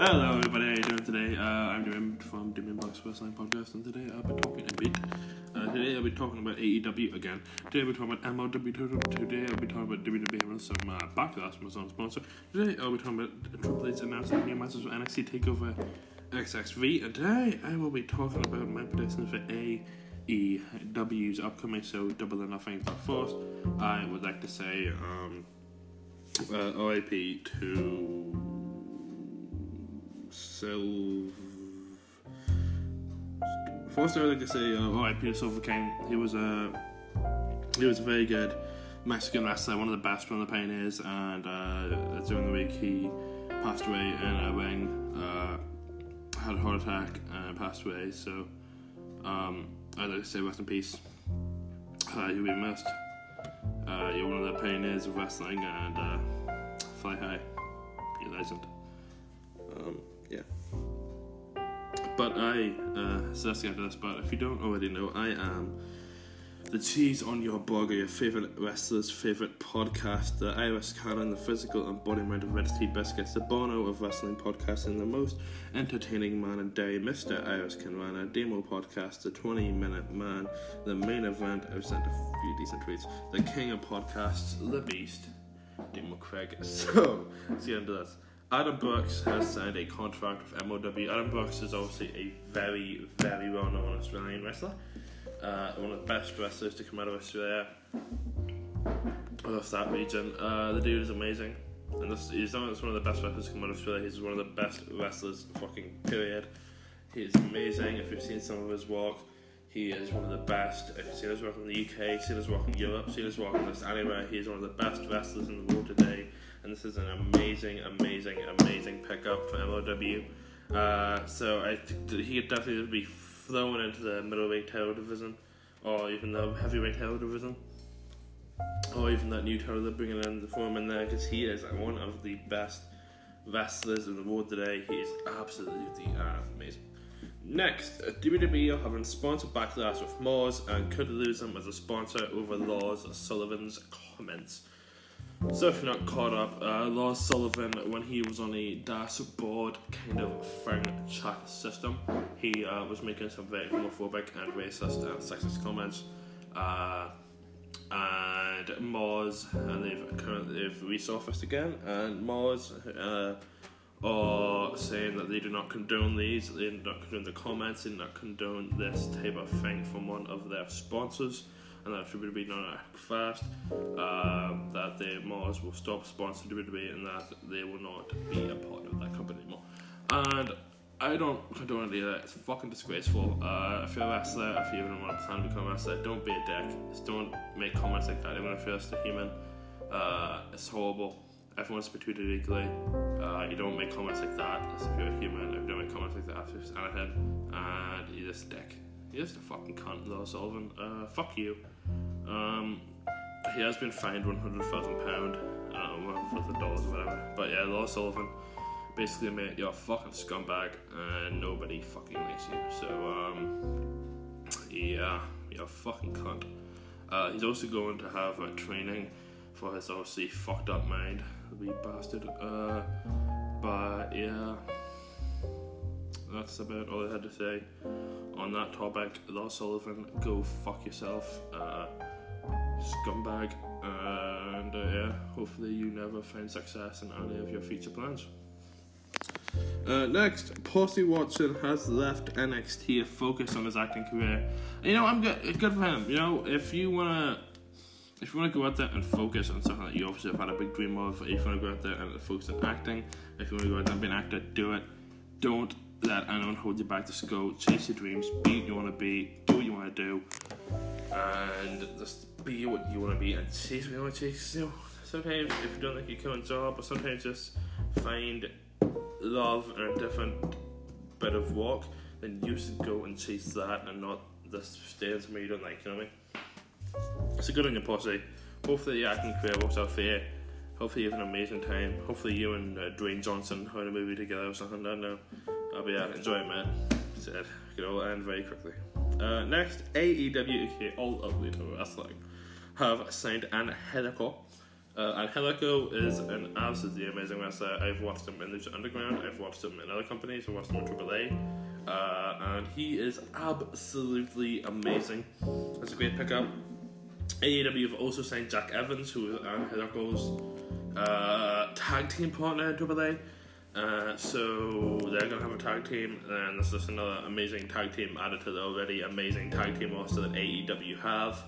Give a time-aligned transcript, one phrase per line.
[0.00, 0.64] Hello, everybody.
[0.64, 1.36] How you doing today?
[1.36, 4.96] Uh, I'm doing from Damien Bucks Wrestling Podcast, and today I'll be talking a bit.
[5.56, 7.42] Uh, today I'll be talking about AEW again.
[7.68, 9.16] Today I'll be talking about MLW.
[9.16, 12.20] Today I'll be talking about WWE and some uh, Backlash, my son's sponsor.
[12.52, 15.74] Today I'll be talking about Triple H announcing new matches for NXT Takeover
[16.30, 19.38] XXV, and today I will be talking about my predictions for
[20.28, 22.82] AEW's upcoming show, Double or Nothing.
[22.84, 23.34] But first,
[23.80, 25.44] I would like to say um,
[26.54, 28.57] uh, RIP to
[30.38, 31.24] so
[33.88, 35.92] first I would like to say uh, RIP to Silver King.
[36.08, 36.72] He was a
[37.78, 38.54] he was a very good
[39.04, 43.10] Mexican wrestler, one of the best from the Pioneers, and uh, during the week he
[43.62, 45.56] passed away in a ring, uh,
[46.40, 48.10] had a heart attack and passed away.
[48.10, 48.46] So
[49.24, 50.96] um, I'd like to say rest in peace.
[52.16, 52.86] Uh, you'll be missed.
[53.86, 56.18] Uh, you're one of the pioneers of wrestling, and uh,
[57.00, 57.40] fly high.
[58.20, 58.66] You're a legend.
[59.76, 60.40] Um, yeah.
[62.16, 63.96] But I, uh, so let's get to this.
[63.96, 65.78] But if you don't already know, I am
[66.70, 71.88] the cheese on your burger, your favourite wrestler's favourite podcast, the Iris Cannon, the physical
[71.88, 75.36] embodiment of Red Tea Biscuits, the Bono of wrestling podcasting, the most
[75.74, 77.46] entertaining man in Derry, Mr.
[77.48, 80.46] Iris Canrana, Demo podcast, the 20 minute man,
[80.84, 85.26] the main event, I've sent a few decent tweets, the king of podcasts, the beast,
[85.94, 86.56] Demo Craig.
[86.62, 88.16] So, let's get into this.
[88.50, 91.10] Adam Brooks has signed a contract with MLW.
[91.10, 94.72] Adam Brooks is obviously a very, very well known Australian wrestler.
[95.42, 97.66] Uh, one of the best wrestlers to come out of Australia.
[99.44, 100.32] Of that region.
[100.38, 101.56] Uh, the dude is amazing.
[101.92, 104.04] And this, he's not just one of the best wrestlers to come out of Australia,
[104.04, 106.46] he's one of the best wrestlers, fucking period.
[107.12, 107.96] He is amazing.
[107.96, 109.16] If you've seen some of his work,
[109.68, 110.96] he is one of the best.
[110.96, 113.36] If you've seen his work in the UK, seen his work in Europe, seen his
[113.36, 116.28] work in this anywhere, he is one of the best wrestlers in the world today.
[116.68, 120.22] And this is an amazing, amazing, amazing pickup for MLW.
[120.70, 125.34] Uh, so I th- he could definitely be thrown into the middleweight title division,
[125.82, 127.56] or even the heavyweight title division,
[128.94, 131.64] or even that new title they're bringing in, the form in there, because he is
[131.72, 132.82] one of the best
[133.46, 134.84] wrestlers in the world today.
[134.90, 135.08] He is
[135.40, 136.82] absolutely uh, amazing.
[137.46, 141.72] Next, uh, WWE are having sponsor backlash with Mars and could lose them as a
[141.72, 143.78] sponsor over Lars Sullivan's
[144.18, 144.64] comments.
[145.54, 149.78] So if you're not caught up, uh, Lars Sullivan, when he was on a dashboard
[150.04, 151.96] kind of thing chat system,
[152.36, 156.02] he uh, was making some very homophobic and racist and sexist comments.
[156.56, 157.10] Uh,
[157.90, 163.36] and Mars, and they've currently they've resurfaced again, and Mars uh,
[164.02, 167.90] are saying that they do not condone these, they do not condone the comments, they
[167.90, 171.44] do not condone this type of thing from one of their sponsors
[171.88, 177.06] and that WWE not act fast, um, that the Mars will stop sponsoring WWE and
[177.06, 179.62] that they will not be a part of that company anymore.
[180.10, 180.50] And
[181.00, 182.24] I don't condone any of that.
[182.24, 183.38] It's fucking disgraceful.
[183.42, 186.02] Uh, if you're a wrestler, if you even want to plan to become a wrestler,
[186.02, 186.76] don't be a dick.
[186.90, 189.30] Just don't make comments like that, even if you're just a human.
[189.90, 191.22] Uh, it's horrible.
[191.56, 192.68] Everyone's to be treated equally.
[193.22, 195.54] Uh, you don't make comments like that as if you're a human.
[195.54, 198.76] If you don't make comments like that, if you're anything, and you're just a dick.
[199.12, 200.70] You're just a fucking cunt, Lars Sullivan.
[200.78, 201.56] Uh, fuck you.
[202.28, 202.80] Um,
[203.54, 205.36] he has been fined one hundred thousand pound,
[205.74, 207.32] um, for the dollars whatever.
[207.36, 208.28] But yeah, Lars Sullivan,
[208.96, 212.58] basically, mate, you're a fucking scumbag, and nobody fucking likes you.
[212.80, 213.86] So um,
[214.70, 216.44] yeah, you're a fucking cunt.
[217.10, 219.10] Uh, he's also going to have a training
[219.54, 222.28] for his obviously fucked up mind, the wee bastard.
[222.40, 222.82] Uh,
[223.62, 224.54] but yeah,
[226.32, 227.62] that's about all I had to say
[228.36, 229.18] on that topic.
[229.28, 231.40] Lars Sullivan, go fuck yourself.
[231.54, 231.86] Uh,
[232.94, 238.26] scumbag, and uh, yeah, hopefully you never find success in any of your future plans.
[239.86, 244.46] Uh, next, Percy Watson has left NXT to focus on his acting career.
[244.82, 245.58] You know, I'm good.
[245.58, 246.04] Good for him.
[246.08, 247.40] You know, if you wanna,
[248.20, 250.50] if you wanna go out there and focus on something that you obviously have had
[250.50, 253.02] a big dream of, if you wanna go out there and focus on acting,
[253.38, 254.82] if you wanna go out there and be an actor, do it.
[255.40, 257.06] Don't let anyone hold you back.
[257.06, 260.20] Just go chase your dreams, be what you wanna be, do what you wanna do,
[261.12, 264.54] and just be what you want to be and chase what you want to chase.
[264.54, 264.72] You know,
[265.04, 267.52] sometimes if you don't like your current job, or sometimes just
[268.02, 268.48] find
[269.20, 270.56] love in a different
[271.18, 271.82] bit of work,
[272.20, 274.20] then you should go and chase that and not
[274.50, 275.84] just stay in somewhere you don't like.
[275.84, 277.42] You know what I mean?
[277.42, 278.20] So good on your Percy.
[278.66, 280.20] Hopefully your acting career works out for you.
[280.78, 281.94] Hopefully you have an amazing time.
[282.06, 284.80] Hopefully you and uh, Dwayne Johnson in a movie together or something.
[284.86, 285.18] I don't know.
[285.74, 286.66] I'll be uh, enjoy it.
[287.18, 288.72] Said it could all end very quickly.
[289.20, 292.14] Uh, next, AEW, aka All Elite Wrestling,
[292.74, 294.36] have signed Angelico
[294.96, 297.78] Uh, Angelico is an absolutely amazing wrestler.
[297.80, 299.20] I've watched him in the Underground.
[299.24, 300.44] I've watched him in other companies.
[300.48, 301.38] I've watched him in AAA,
[301.86, 305.24] uh, and he is absolutely amazing.
[305.78, 306.46] That's a great pickup.
[307.42, 310.42] AEW have also signed Jack Evans, who is Angelico's
[310.96, 313.18] uh, tag team partner in AAA.
[313.74, 318.18] Uh, so they're gonna have a tag team, and this is another amazing tag team
[318.20, 321.44] added to the already amazing tag team roster that AEW have.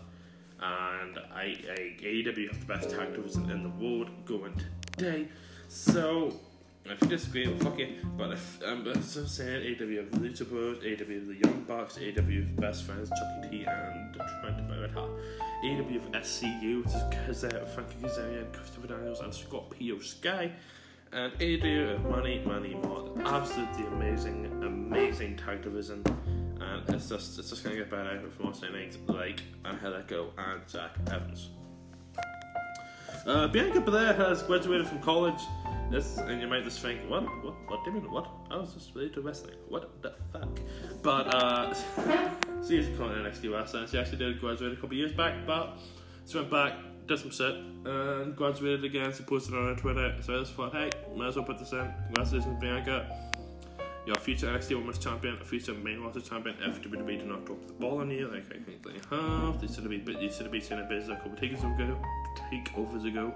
[0.63, 4.55] And I, I AEW have the best tag teams in the world going
[4.93, 5.29] today.
[5.69, 6.39] So
[6.85, 7.97] if you disagree, well, fuck you.
[8.17, 11.65] But if I'm um, so saying AEW have the Lucha Bros, AEW have the Young
[11.67, 17.03] Bucks, AEW have best friends Chucky T and Trent Barrett AEW have SCU, which is
[17.13, 20.53] Kazarian, Frankie Kazarian, Christopher Daniels, and Scorpio Sky.
[21.13, 23.21] And AEW Money Money Mod.
[23.25, 26.05] Absolutely amazing, amazing tag division.
[26.61, 30.93] And it's just it's just gonna get better with more signings like Angelico and Jack
[31.11, 31.49] Evans.
[33.27, 35.41] Uh, Bianca Belair has graduated from college.
[35.91, 38.31] This and you might just think, what, what, what do you mean, what?
[38.49, 39.57] I was just related to wrestling.
[39.69, 40.61] What the fuck?
[41.03, 41.75] But uh,
[42.69, 43.89] she is currently NXT wrestler.
[43.89, 45.77] She actually did graduate a couple years back, but
[46.25, 46.75] she went back
[47.11, 49.13] did some shit and graduated again.
[49.13, 50.15] She posted on her Twitter.
[50.23, 51.93] So I just thought, hey, might as well put this in.
[52.07, 53.19] Congratulations, Bianca.
[54.07, 56.57] You're a future NXT Women's Champion, a future main roster champion.
[56.63, 59.67] If WWE do not drop the ball on you, like I think they have, they
[59.67, 61.99] should have been, they should have been seen a bit a couple takeovers ago,
[62.51, 63.35] takeovers ago.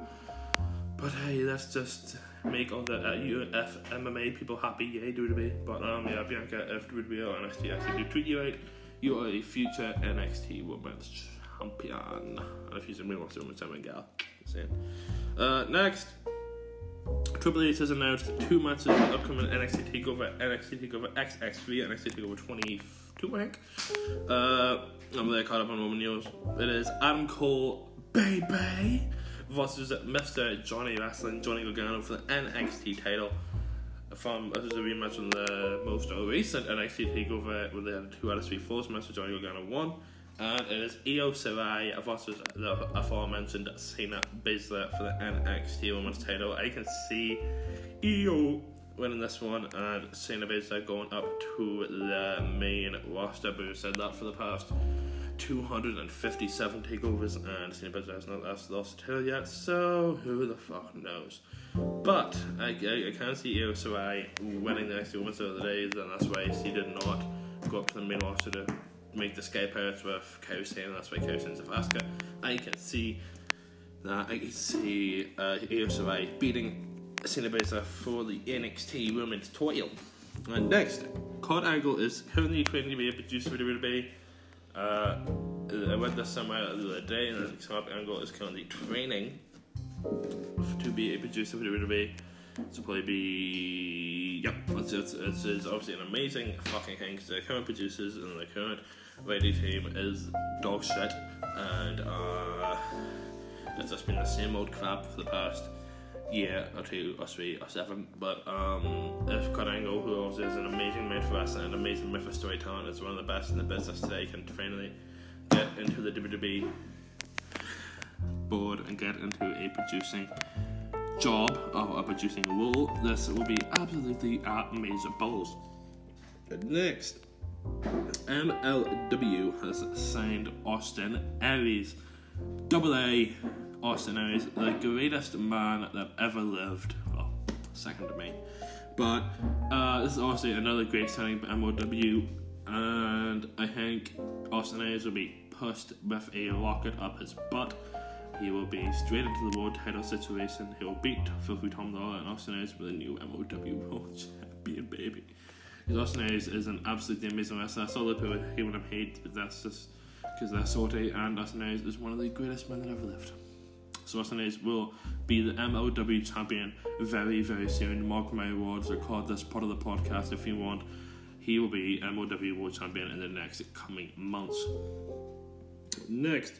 [0.97, 4.85] But hey, let's just make all the uh, UF MMA people happy.
[4.85, 5.67] Yay, WWE.
[5.67, 8.59] But um, yeah, Bianca, if WWE or NXT actually do treat you right,
[9.00, 11.27] you are a future NXT Women's
[11.59, 11.97] champion.
[12.17, 12.41] And
[12.77, 14.06] if a real women's champion gal.
[14.47, 14.69] Saying.
[15.39, 16.09] Uh, next,
[17.41, 22.15] Triple H has announced two matches for the upcoming NXT Takeover, NXT Takeover XXV, NXT
[22.15, 23.61] Takeover 22, I think.
[24.29, 24.87] Uh,
[25.19, 26.27] I'm really caught up on Roman news.
[26.59, 29.03] It is Adam Cole, baby,
[29.51, 30.65] versus Mr.
[30.65, 33.31] Johnny Wrestling, Johnny Gargano for the NXT title.
[34.15, 38.31] From this is a rematch from the most recent NXT Takeover, where they had two
[38.31, 39.12] out of three falls match.
[39.12, 39.95] Johnny Gargano won
[40.38, 46.54] and it is Io Shirai versus the aforementioned Shayna Baszler for the NXT Women's title.
[46.54, 47.38] I can see
[48.02, 48.60] Io
[48.96, 51.25] winning this one and Shayna Baszler going up
[51.56, 53.52] to the main roster.
[53.52, 54.72] But we've said that for the past
[55.38, 60.94] 257 takeovers, and Shayna Baszler has not lost, a title yet, so who the fuck
[60.94, 61.40] knows?
[61.75, 66.10] But I, I, I can see Io Shirai winning the NXT Women's title today, and
[66.10, 67.25] that's why she did not
[67.69, 68.66] go up to the main roster to
[69.16, 72.02] make the scapegoats with Kosin, and that's why Kosin's of Asuka.
[72.43, 73.20] I can see
[74.05, 79.88] that I can see uh, Io beating Shayna Baszler for the NXT Women's title.
[80.49, 81.06] And next,
[81.40, 84.06] Kurt Angle is currently training to be a producer for the WWE.
[84.75, 85.17] Uh,
[85.90, 89.38] I read this somewhere the other day, and Kurt Angle is currently training
[90.02, 92.10] to be a producer for the WWE.
[92.71, 94.55] So probably be yep.
[94.71, 98.47] It's, it's, it's, it's obviously an amazing fucking thing because the current producers and the
[98.47, 98.81] current
[99.25, 100.31] radio team is
[100.62, 101.12] dog shit,
[101.56, 102.77] and uh,
[103.79, 105.65] it's just been the same old crap for the past
[106.33, 108.06] year or two or three or seven.
[108.19, 111.75] But um, if Kurt Angle, who also is an amazing man for us and an
[111.75, 114.93] amazing man for storytelling, is one of the best in the business today, can finally
[115.51, 116.71] get into the WWE
[118.49, 120.29] board and get into a producing
[121.19, 125.56] job of producing wool, this will be absolutely amazing balls.
[126.62, 127.19] Next,
[128.27, 131.94] MLW has signed Austin Aries.
[132.69, 133.32] Double A
[133.82, 136.94] Austin Aries, the greatest man that ever lived.
[137.15, 137.31] Well,
[137.72, 138.32] second to me.
[138.96, 139.24] But
[139.70, 142.27] uh, this is obviously another great signing by MLW,
[142.67, 144.15] and I think
[144.53, 147.74] Austin Aries will be pushed with a rocket up his butt.
[148.41, 150.74] He will be straight into the world title situation.
[150.79, 154.86] He will beat Filthy Tom Lawler and Austin Aries with a new MLW World Champion,
[154.86, 155.24] baby.
[155.86, 157.84] Because Austin Aries is an absolutely amazing wrestler.
[157.84, 159.88] I saw the people hate him hate, but that's just
[160.22, 161.10] because they're salty.
[161.10, 163.32] And Austin Aries is one of the greatest men that ever lived.
[164.06, 164.93] So Austin Aries will
[165.26, 168.06] be the MLW champion very, very soon.
[168.06, 168.91] Mark my words.
[168.91, 170.82] Record this part of the podcast if you want.
[171.41, 174.58] He will be MLW World Champion in the next coming months.
[176.08, 176.55] Next,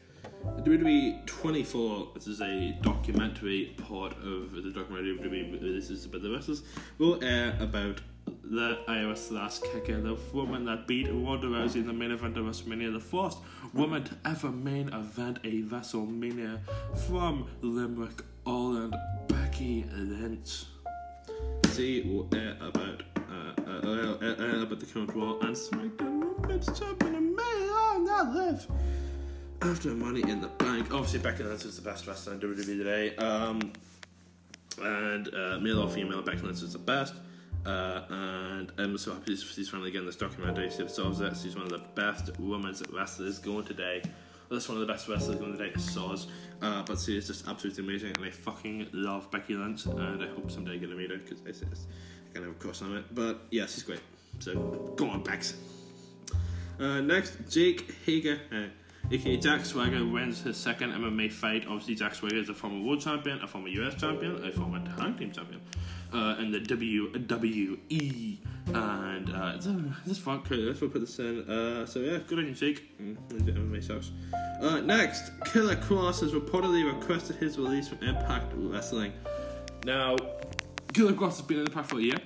[0.45, 6.31] WWE 24, this is a documentary part of the documentary WWE, this is about the
[6.31, 6.63] wrestlers,
[6.99, 8.01] will air about
[8.43, 12.45] the Irish lass kicker, the woman that beat Ronda Rousey in the main event of
[12.45, 13.39] WrestleMania, the first
[13.73, 16.61] woman to ever main event a WrestleMania
[17.07, 18.97] from Limerick, Ireland,
[19.29, 20.65] Becky Lynch.
[21.69, 26.79] See will air about uh, uh, uh, uh, about the current Raw and SmackDown Women's
[26.79, 28.67] Champion and may I not live.
[29.65, 33.17] After Money in the Bank, obviously Becky Lynch is the best wrestler in WWE today.
[33.17, 33.73] Um,
[34.83, 37.15] and uh, male or female, Becky Lynch is the best.
[37.65, 40.69] Uh, and I'm so happy she's finally getting this documentary.
[40.69, 41.35] She solves it.
[41.37, 44.03] She's one of the best women's wrestlers going today.
[44.05, 45.73] Well, that's one of the best wrestlers going today.
[45.77, 46.27] Soz.
[46.61, 50.29] Uh, but she is just absolutely amazing, and I fucking love Becky Lynch, and I
[50.29, 53.15] hope someday I get to meet her because I kind of a crush on it.
[53.15, 54.01] But yeah, she's great.
[54.41, 54.55] So
[54.97, 55.55] go on, Bex.
[56.79, 58.41] Uh, next, Jake Hager.
[59.05, 61.67] Uh, aka Jack Swagger wins his second MMA fight.
[61.67, 65.19] Obviously, Jack Swagger is a former world champion, a former US champion, a former tag
[65.19, 65.61] team champion
[66.13, 68.39] uh, in the WWE.
[68.67, 69.59] And uh, uh,
[70.07, 71.49] this fuck, let's put this in.
[71.49, 72.99] Uh, so yeah, good on you, Jake.
[72.99, 74.11] Mm, MMA sucks.
[74.61, 79.13] Uh, next, Killer Kross has reportedly requested his release from Impact Wrestling.
[79.85, 80.17] Now,
[80.95, 82.19] Killer Kross has been in Impact for a year.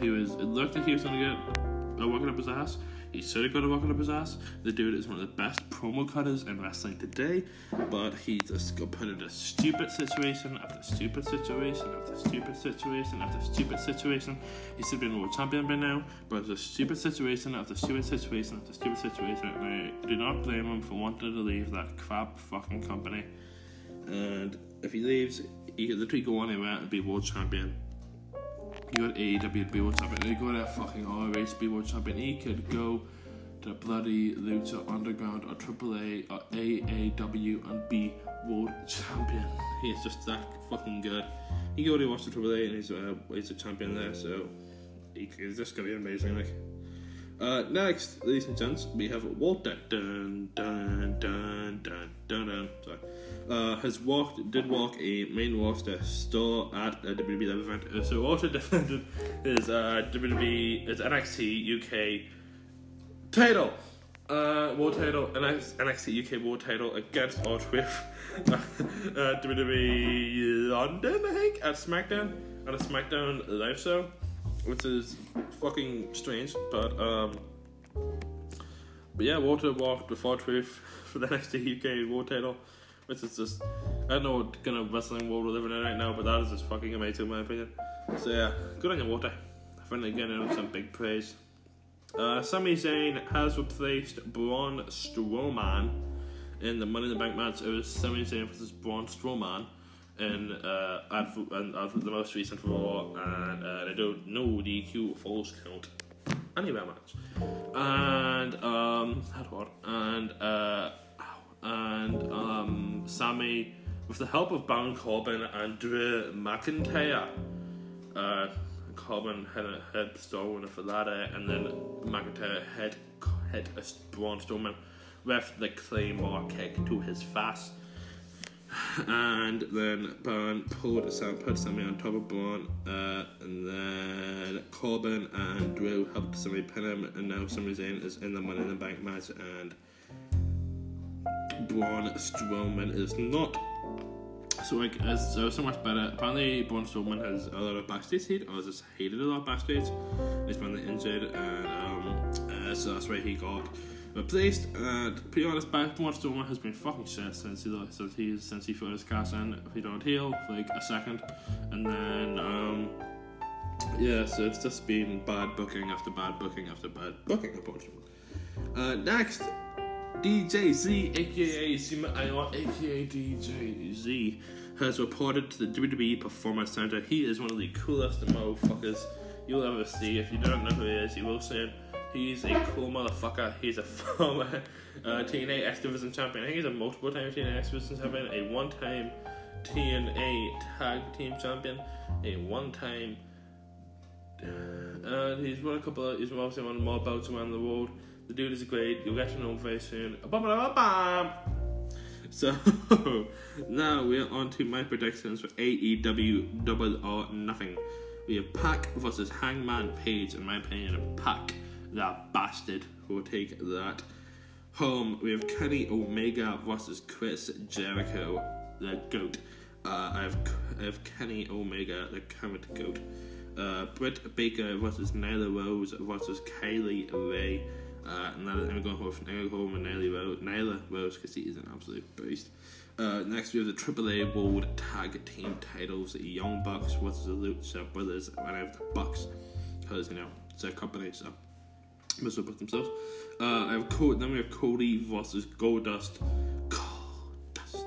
[0.00, 2.78] He was, it looked like he was to get a working up his ass.
[3.12, 4.36] He should have got a rocket up his ass.
[4.62, 7.44] The dude is one of the best promo cutters in wrestling today,
[7.90, 13.40] but he just got put into stupid situation after stupid situation after stupid situation after
[13.40, 14.38] stupid situation.
[14.76, 18.04] He should have been world champion by now, but it's a stupid situation after stupid
[18.04, 19.48] situation after stupid situation.
[19.48, 23.24] And I do not blame him for wanting to leave that crap fucking company.
[24.06, 25.40] And if he leaves,
[25.76, 27.74] he could literally go anywhere and be world champion
[28.92, 30.32] you got AEW world champion.
[30.32, 32.16] You go to fucking ROH world champion.
[32.16, 33.02] He could go
[33.62, 38.14] to bloody Lucha Underground or AAA or AAW and be
[38.46, 39.46] world champion.
[39.82, 40.40] He's just that
[40.70, 41.24] fucking good.
[41.76, 44.48] He already watched the AAA and he's uh, he's a champion there, so
[45.14, 46.36] he, he's just gonna be amazing.
[46.36, 46.52] Like.
[47.40, 49.76] Uh, next, ladies and gents, we have Walter.
[49.88, 52.68] Dun dun dun dun dun dun.
[52.84, 52.98] Sorry.
[53.48, 57.84] Uh, has walked, did walk a main roster store at a WWE live event.
[57.94, 59.06] Uh, so Walter defended
[59.44, 62.26] his uh, WWE, his NXT UK
[63.30, 63.72] title,
[64.28, 68.04] uh, world title, NXT UK world title against or with
[68.48, 68.58] uh,
[69.40, 72.34] WWE London, I think, at SmackDown,
[72.66, 74.10] at a SmackDown live show
[74.68, 75.16] which is
[75.62, 77.32] fucking strange, but um,
[79.16, 82.54] but yeah, Walter walked before Truth for the NXT UK World Title,
[83.06, 85.96] which is just I don't know what kind of wrestling world we're living in right
[85.96, 87.70] now, but that is just fucking amazing in my opinion.
[88.18, 89.32] So yeah, good on you, Walter.
[89.88, 91.34] Finally getting some big praise.
[92.18, 95.90] Uh, Sami Zayn has replaced Braun Strowman
[96.60, 97.62] in the Money in the Bank match.
[97.62, 99.66] It was Sami Zayn versus Braun Strowman
[100.18, 104.82] in uh, ad, and ad, the most recent Raw, and uh, they don't know the
[104.82, 105.88] DQ falls count
[106.56, 107.14] anywhere match,
[107.74, 110.90] and um, hard, and uh,
[111.62, 113.74] and um, Sami,
[114.08, 117.28] with the help of Baron Corbin and Drew McIntyre,
[118.16, 118.48] uh,
[118.96, 121.64] Corbin had a head Strowman for that, and then
[122.04, 122.96] McIntyre had
[123.52, 124.74] hit a Braun Strowman
[125.24, 127.70] with the Claymore kick to his face
[129.06, 135.28] and then Braun pulled Sam, put Sami on top of Braun, uh, and then Corbin
[135.32, 138.68] and Drew helped Sami pin him, and now Sami Zayn is in the Money in
[138.68, 139.74] the Bank match, and
[141.68, 143.56] Braun Strowman is not.
[144.64, 146.10] So like, so so much better.
[146.12, 149.46] Apparently, Braun Strowman has a lot of backstage heat, or just hated a lot of
[149.46, 149.84] backstage.
[150.46, 153.68] He's been injured, and um, uh, so that's where he got
[154.18, 154.66] replaced.
[154.74, 158.66] And to be honest, Braun Strowman has been fucking shit since he since he since
[158.66, 159.54] he first cast in.
[159.66, 161.22] If he don't heal for like a second,
[161.70, 162.90] and then um,
[163.98, 167.52] yeah, so it's just been bad booking after bad booking after bad booking.
[167.54, 168.02] Unfortunately.
[168.76, 169.42] Uh, next,
[170.20, 174.40] DJ Z, aka Zema Ion, aka DJ Z,
[174.78, 177.00] has reported to the WWE Performance Center.
[177.00, 178.98] He is one of the coolest motherfuckers
[179.46, 180.18] you'll ever see.
[180.18, 181.70] If you don't know who he is, you will see him.
[182.18, 183.54] He's a cool motherfucker.
[183.60, 183.82] He's a
[184.16, 184.60] former
[185.04, 186.42] uh, TNA Division champion.
[186.42, 189.12] I think he's a multiple time TNA Division champion, a one time
[189.62, 191.80] TNA Tag Team champion,
[192.24, 193.16] a one time.
[194.42, 196.18] Uh, and he's won a couple of.
[196.18, 197.90] He's obviously won more belts around the world.
[198.26, 199.06] The dude is great.
[199.06, 200.16] You'll get to know him very soon.
[202.30, 202.56] So
[203.68, 207.76] now we're on to my predictions for AEW Double or Nothing.
[208.26, 211.54] We have Pac versus Hangman Page, in my opinion, Pac
[211.92, 214.02] that bastard will take that
[214.72, 215.18] home.
[215.22, 218.42] We have Kenny Omega versus Chris Jericho,
[218.80, 219.38] the GOAT.
[219.84, 220.36] Uh, I, have,
[220.80, 222.98] I have Kenny Omega, the current GOAT.
[223.56, 227.62] Uh, Britt Baker versus Nyla Rose versus Kylie Rae.
[228.06, 231.56] Uh, and I'm going with Nyla Rose and Nyla Rose, Nyla Rose because he is
[231.56, 232.48] an absolute beast.
[232.98, 237.32] Uh, next, we have the AAA World Tag Team titles, the Young Bucks versus the
[237.32, 239.28] Lucha Brothers, and I have the Bucks
[239.80, 241.26] because you know it's a company, so
[242.20, 242.88] booked themselves.
[243.40, 246.18] Uh, I have Co- then we have Cody versus Goldust.
[246.68, 247.84] Goldust.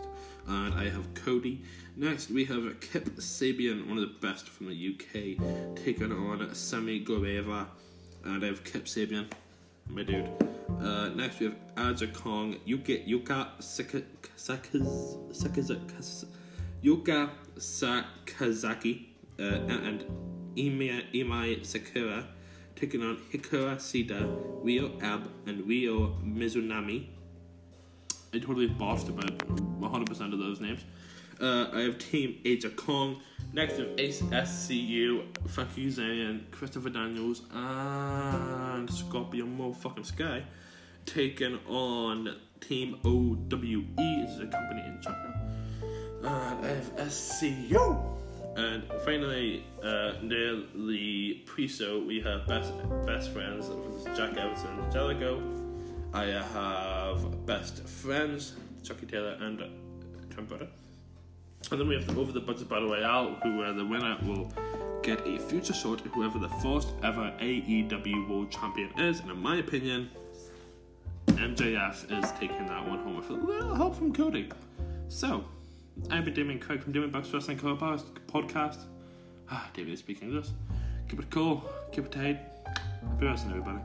[0.47, 1.61] And I have Cody.
[1.97, 6.99] Next we have Kip Sabian, one of the best from the UK, taking on Sammy
[6.99, 7.67] Guevara.
[8.23, 9.25] And I have Kip Sabian,
[9.89, 10.29] my dude.
[10.79, 14.03] Uh, next we have Aja Kong, Yuka Yuka Saka-
[14.37, 16.25] Sakaz Sakaz
[16.83, 19.05] Yuka Sakazaki
[19.39, 20.05] uh, and
[20.55, 22.25] Emi Sakura
[22.81, 24.27] taking on Hikaru Shida,
[24.63, 27.05] Ryo Ab, and Ryo Mizunami.
[28.33, 30.83] I totally bossed about 100% of those names.
[31.39, 33.21] Uh, I have Team Aja Kong.
[33.53, 40.43] Next, Ace SCU, Frankie Zayn, Christopher Daniels, and Scorpio Motherfucking Sky
[41.05, 45.41] taking on Team OWE, is a company in China.
[46.23, 48.20] Uh, I have SCU.
[48.55, 52.73] And finally, uh, near the pre-show, we have best
[53.05, 55.41] best friends with Jack Evans and Jellico.
[56.13, 58.53] I have best friends
[58.83, 59.65] Chucky Taylor and uh,
[61.71, 64.51] And then we have the Over the Budget Battle Royale, who uh, the winner will
[65.03, 69.19] get a future shot whoever the first ever AEW World Champion is.
[69.21, 70.09] And in my opinion,
[71.27, 74.49] MJF is taking that one home with a little help from Cody.
[75.07, 75.45] So,
[76.09, 78.85] I've been Damien Craig from Damien Bucks Wrestling Co Podcast.
[79.49, 80.47] Ah, David is speaking English.
[81.09, 82.39] Keep it cool, keep it tight.
[82.65, 83.79] Happy wrestling, everybody.